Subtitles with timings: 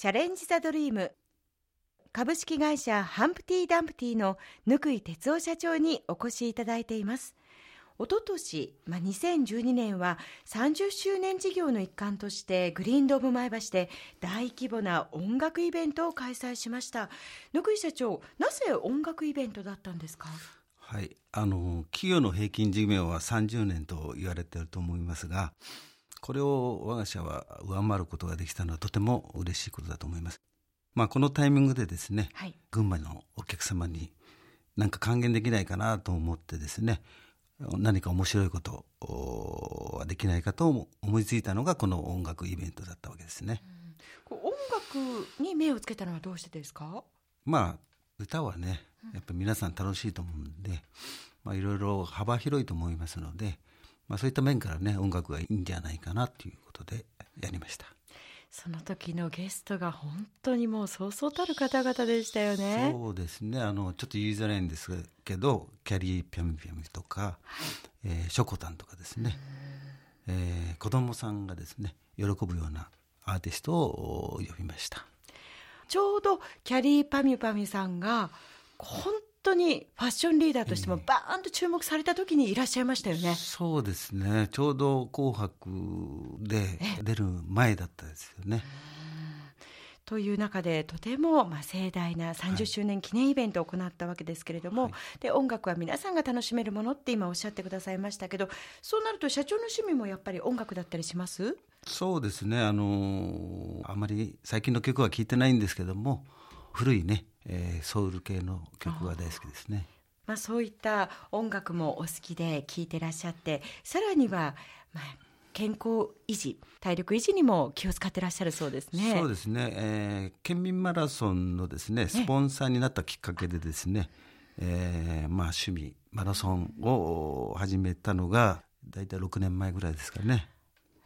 [0.00, 1.10] チャレンジ・ザ・ドリーム。
[2.12, 7.34] 株式会社ハンプティ・ダンプティの貫井哲夫社長にお越しいただいています。
[7.98, 13.90] おととし、まあ、2012年は30周年事業の一環としてグリーンドーム前橋で
[14.20, 17.10] 大規模な音楽イベントを開催しました。
[17.52, 20.28] 貫井社長なぜ音楽イベントだったんですか？
[20.76, 25.52] はい、あの企業の平均寿命は30年と言われていると思いますが
[26.20, 30.40] これを我が社は上回ることができたのはとても嬉しいことだと思います。
[30.94, 34.12] まあ、このタイミングでですね、はい、群馬のお客様に
[34.76, 37.00] 何か還元できないかなと思ってですね
[37.60, 38.84] 何か面白いこと
[39.98, 43.62] はできないかと思いついたのがこの音楽イベントだったわけですね。
[44.30, 47.04] うん、音楽に目をつけたのはどうしてですか？
[47.44, 47.76] まあ
[48.18, 48.80] 歌はね
[49.14, 50.82] やっぱり皆さん楽しいと思うんで、
[51.44, 53.58] まあ、いろいろ幅広いと思いますので、
[54.08, 57.04] まあ、そういった面からね音楽がいいんじゃないかなということで
[57.40, 57.86] やりました。
[58.50, 62.90] その時のゲストが本当にもうそうそうたる方々でしたよね。
[62.92, 63.60] そうですね。
[63.60, 64.90] あのちょっと言いづらいんです
[65.24, 67.38] けどキャリーピャミピャミとか、は
[68.04, 69.38] い、えー、ショコタンとかですね、
[70.26, 72.88] えー、子供さんがですね喜ぶような
[73.24, 75.04] アーティストを呼びました
[75.88, 78.30] ちょうどキャリーパミュパミュさんが
[78.78, 79.12] 本
[79.50, 84.48] 当にファッションリーダーとしてもバーンと注目された時にいらっしゃいましたよね、そうですね。
[84.50, 85.70] ちょうど「紅白」
[86.40, 88.62] で出る前だったですよね。
[90.04, 98.48] という中でとてもまあ盛大な30周年記念イベントを行ったわけですけれども、はい、で音楽は皆さんが楽しめるものって今おっしゃってくださいましたけど
[98.80, 101.58] そうなると社長の趣味もやっぱり音楽だったりします？
[101.86, 102.58] そうですね。
[102.58, 106.24] あのあまり最近の曲は聴いてないんですけども
[106.72, 109.86] 古いねえー、ソウル系の曲が大好きですね。
[110.26, 114.54] まあ、そういった音楽もお好きで聴いてらっしゃってさらには、
[114.92, 115.04] まあ、
[115.54, 119.16] 健康維持体力維持にも気を使ってらっしゃるそうですね。
[119.18, 124.10] そうですね、えー、県民マラソンのですねスポンサーになったきっかけでですね、
[124.58, 130.48] えー、まあ趣味マラソンを始めたのが大体6年前ぐらいですかね。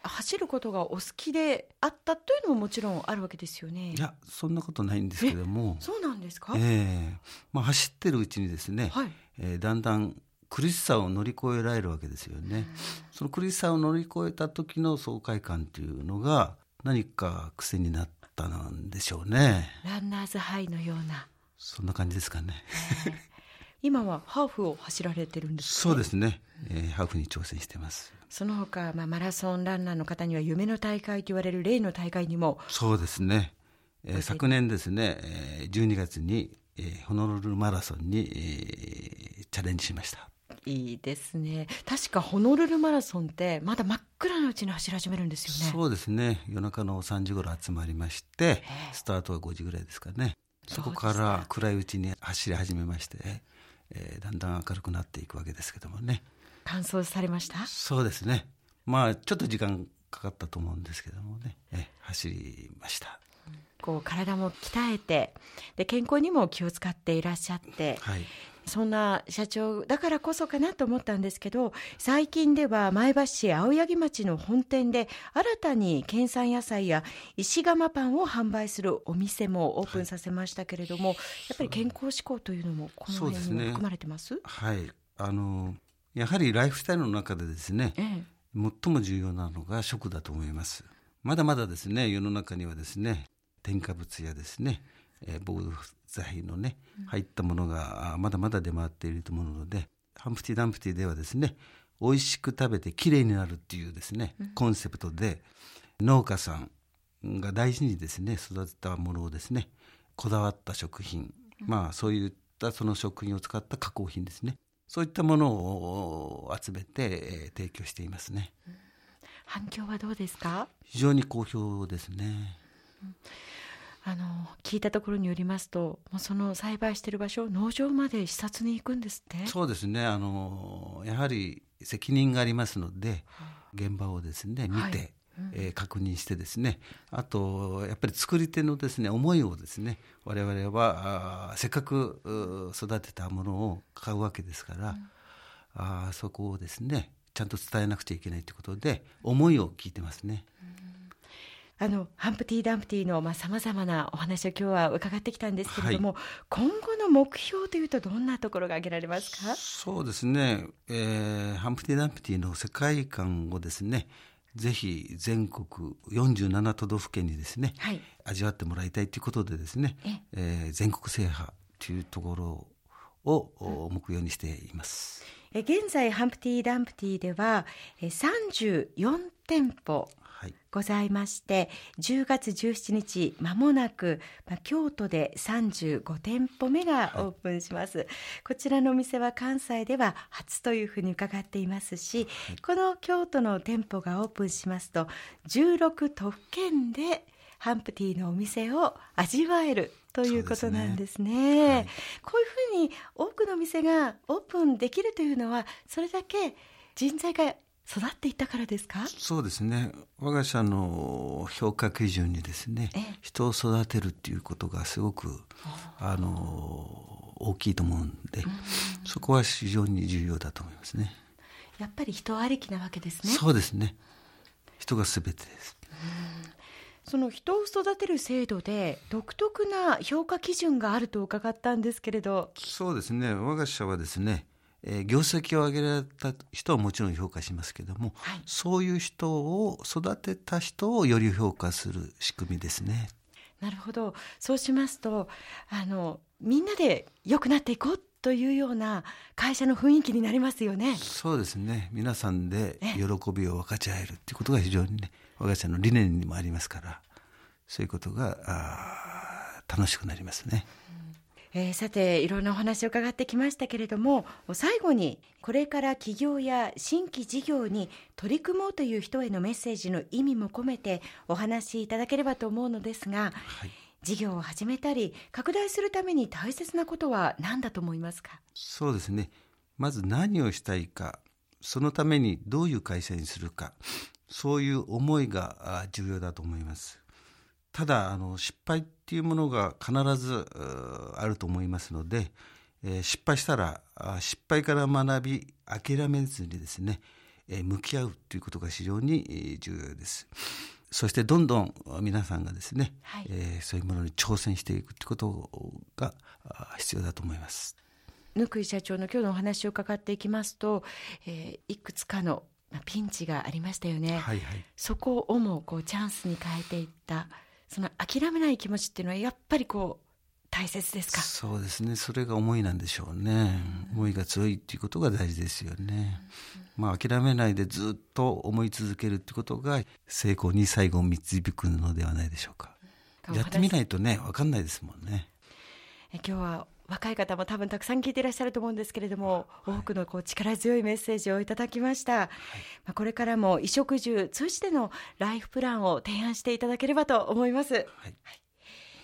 [0.04, 3.94] 走ることがお好きであったというのももちろんあるわけですよね。
[3.94, 7.12] いやそんなことないんですけどもそうなんですか、えー
[7.52, 10.16] まあ、走ってるうちにですね、はいえー、だんだん
[10.48, 12.66] 苦しさを乗り越えられるわけですよね。
[13.10, 19.70] その苦しさを乗り越えた時の爽快感というのが何か癖になったんでしょうね。
[19.82, 21.26] ランナーズハイのような。
[21.56, 22.52] そんな感じですかね。
[23.82, 28.15] 今はハーフを走られてるんです、ね、そうですね、えー、ハーフに挑戦してます。
[28.31, 33.53] その他、まあ、マラソンランナーの方には夢の大会と言われる例の大会にもそうですね、
[34.04, 40.28] えー、昨年ですね、えー、12月に、えー、ホノルルマラソンに、えー、チャレンジしました。
[40.65, 41.66] いいですね。
[41.84, 45.72] 確かホノルルマラソンってまだ真っ暗なうちに走り始めるんですよね。
[45.72, 46.41] そうですね。
[46.47, 50.34] 夜中の3時頃集まりましてスタートは5時ぐらいですかね。
[50.69, 53.42] そこから暗いうちに走り始めまして、
[53.94, 56.22] えー、だんだん明るくなっていくわけですけどもね。
[56.64, 57.66] 完走されました？
[57.66, 58.47] そうですね。
[58.86, 61.56] まあちょっと時間かかったと思うんですけどもね。
[61.72, 63.19] え走りました
[63.82, 65.34] こう体も鍛えて
[65.76, 68.25] で健康にも気を使っていらっしゃって、はい、
[68.65, 77.03] そんな社長だからこそかなと思ったんですけど最近では前橋市青柳町の本店で新たに県産野菜や
[77.37, 81.16] 石窯パンを販売するお店もオープンさせましたけれども、はい、
[81.50, 84.91] やっぱり健康志向というのもこの辺に含まれてます、ね、はい。
[85.19, 85.75] あの
[86.15, 88.22] やはりライフスタイルの中でですね、ええ、
[88.82, 90.84] 最も重要なのが食だと思います。
[91.22, 93.26] まだまだですね、世の中にはですね、
[93.62, 94.82] 添加物やですね、
[95.26, 95.62] えー、防
[96.06, 101.56] 剤のね、入ったものがまだまだ出回っていると思うので、ハンプティ・ダンプティではですね、
[102.00, 105.42] 美味しく食べてきれいになるっていうですね、コンセプトで、
[106.00, 106.66] 農家さ
[107.24, 109.68] んが大事にですね、育てたものをですね、
[110.16, 114.56] こだわった食品、まあそういったその食品を使った加工品ですね、
[114.88, 118.74] そういったものを集めて、えー、提供していますね、うん、
[119.46, 120.68] 反響はどうですか？
[120.84, 122.58] 非常に好評ですね、
[123.02, 123.16] うん、
[124.04, 124.24] あの
[124.62, 129.47] 聞いたところによりますともうその栽培している場所農場まで視察に行くんですって？
[129.47, 130.04] そうですね。
[130.04, 133.24] あのやはり責任がありますので、
[133.74, 135.12] 現場をですね見て、はい。
[135.54, 136.78] えー、確認してですね。
[137.10, 144.97] あとやっぱり作り手のですね思いをですね我々はあせっかく育てたものを買うわけですから、うん、
[145.74, 150.44] あそこをですねちゃんと伝えなくちゃいけないということで思いを聞いてますね。
[151.82, 159.56] あのハンプティ・ダンプティのさまざ、まなお話を今日は伺ってきたんですけれども、はい、今後の目標というとどんなところが挙げられますか？
[159.56, 164.06] そうですね、えー、ハンプティ・ダンプティの世界観をですね
[164.54, 165.66] ぜひ全国
[166.12, 170.40] 47都道府県にですね、はい、味わってもらいたいということでですね、ええ。
[170.68, 172.66] ー、全国制覇というところ
[173.24, 175.24] を目標にしています。
[175.52, 177.66] 現在ハンプティ・ダンプティでは
[178.00, 179.18] 34
[179.48, 180.08] 店舗
[180.71, 181.68] ございまして、はい、
[182.00, 188.06] 10月17日まもなく、まあ、京都で35店舗目がオープンします、はい、
[188.44, 195.09] こちらのお店は関西では初というふうに伺っていますし、はい、この京都の店舗がオープンしますと
[195.48, 197.24] 16都府県で
[197.59, 201.30] ハンプティのお店を味わえるということなんですね。
[201.30, 201.68] すね。
[201.68, 201.86] はい、
[202.22, 206.56] こういうふうに多くの店がオープンできるというのはそれだけ
[206.97, 207.54] 人材が
[207.88, 209.06] 育っていったからですか？
[209.06, 209.92] そうですね。
[210.18, 212.90] 我が社の評価基準にですね
[213.20, 215.40] 人を育てるっていうことがすごく
[215.98, 218.44] あの大きいと思うんで、
[219.04, 221.12] そこは非常に重要だと思いますね。
[221.78, 223.32] やっぱり人ありきなわけですね。
[223.32, 223.96] そうですね。
[224.78, 225.76] 人がすべてです。
[227.04, 232.52] その人を育てる制度で独特な評価基準があると伺ったんですけれど。
[232.56, 233.34] そうですね。
[233.34, 234.46] 我が社はですね
[234.84, 243.08] えー、業績を上げられた人はもちろん評価しますけども、はい、そういう人を育てた人をより評価する仕組みですね。
[243.60, 245.28] なるほどそうしますと
[245.70, 249.04] あのみんなで良くなっていこうというような
[249.36, 250.96] 会社の雰囲気になりますよね。
[250.96, 257.00] そうですね皆さんで喜びを分かち合えるっていうことが非常にね我が社の理念にもありますから
[257.68, 260.66] そういうことがあ楽しくなりますね。
[261.54, 273.71] えー、さていろんなお話を伺ってきましたけれども最後にこれから企業や新規事業に取り組もうという人へのメッセージの意味も込めてお話しいただければと思うのですが、はい、
[274.02, 278.40] 事業を始めたり拡大するために大切なことは何だと思いますか？
[278.54, 279.31] そうですね。
[279.76, 281.19] まず何をしたいか
[281.61, 283.75] そのためにどういう会社にするか
[284.28, 286.99] そういう思いが重要だと思います。
[287.73, 290.47] ただあの失敗っていうものが必ず
[291.18, 292.32] あると思いますので、
[292.82, 293.82] えー、失敗したら
[294.20, 296.99] 失敗から学び諦めずにですね、
[297.47, 300.26] えー、向き合うということが非常に重要です。
[300.90, 305.50] そしてどんどん皆さんがですね、はい、えー、そういうものに挑戦していくということ
[305.94, 306.14] が
[306.78, 307.76] 必要だと思います。
[308.35, 310.85] ぬ井社長の今日のお話を伺っていきますと、
[311.26, 312.44] えー、いくつかの
[312.87, 314.12] ピンチがありましたよね。
[314.12, 317.28] はいはい、そこをもこうチャンスに変えていった。
[317.73, 320.07] その諦めない気持ちっていうのはやっぱりこう
[320.50, 321.23] 大切ですか？
[321.23, 321.97] そうですね。
[321.97, 326.21] それが思いなんでしょうね、うん、思いが強いっていうことが大事ですよね、
[326.76, 332.76] うん、まあ諦めないでずっと思い続けるってことが成功に最後導くのではないでしょうか、
[333.30, 335.26] うん、やってみないとね分かんないですもんね。
[336.12, 342.28] え今日は若い方も多分たくさん聞いていらっしゃると思うんですけれども、はい、多くのこう力強いメッセージをいただきました、はい、
[342.85, 347.87] まあ、これからも衣食住通じてのライフプランを提案していただければと思います、はい。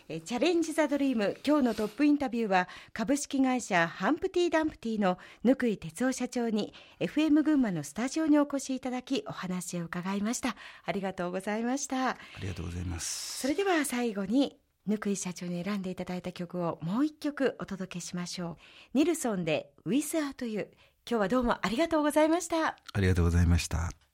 [0.08, 10.56] チャレンジ・ザ・ドリーム今日のトップインタビューは株式会社ハンプティ・ダンプティの貫井哲夫社長に FM 群馬のスタジオにお越しいただきお話を伺いました。
[10.84, 12.10] ありがとうございました。
[12.10, 13.38] ありがとうございます。
[13.40, 14.58] それでは最後に
[14.88, 18.56] ぬくい社長に選んでいただいた曲をもう一曲お届けしましょ
[18.94, 18.98] う。
[18.98, 20.66] ニルソンで「ウィスアートユー」
[21.08, 22.76] 今日はどうもありがとうございました。
[22.92, 24.07] ありがとうございました。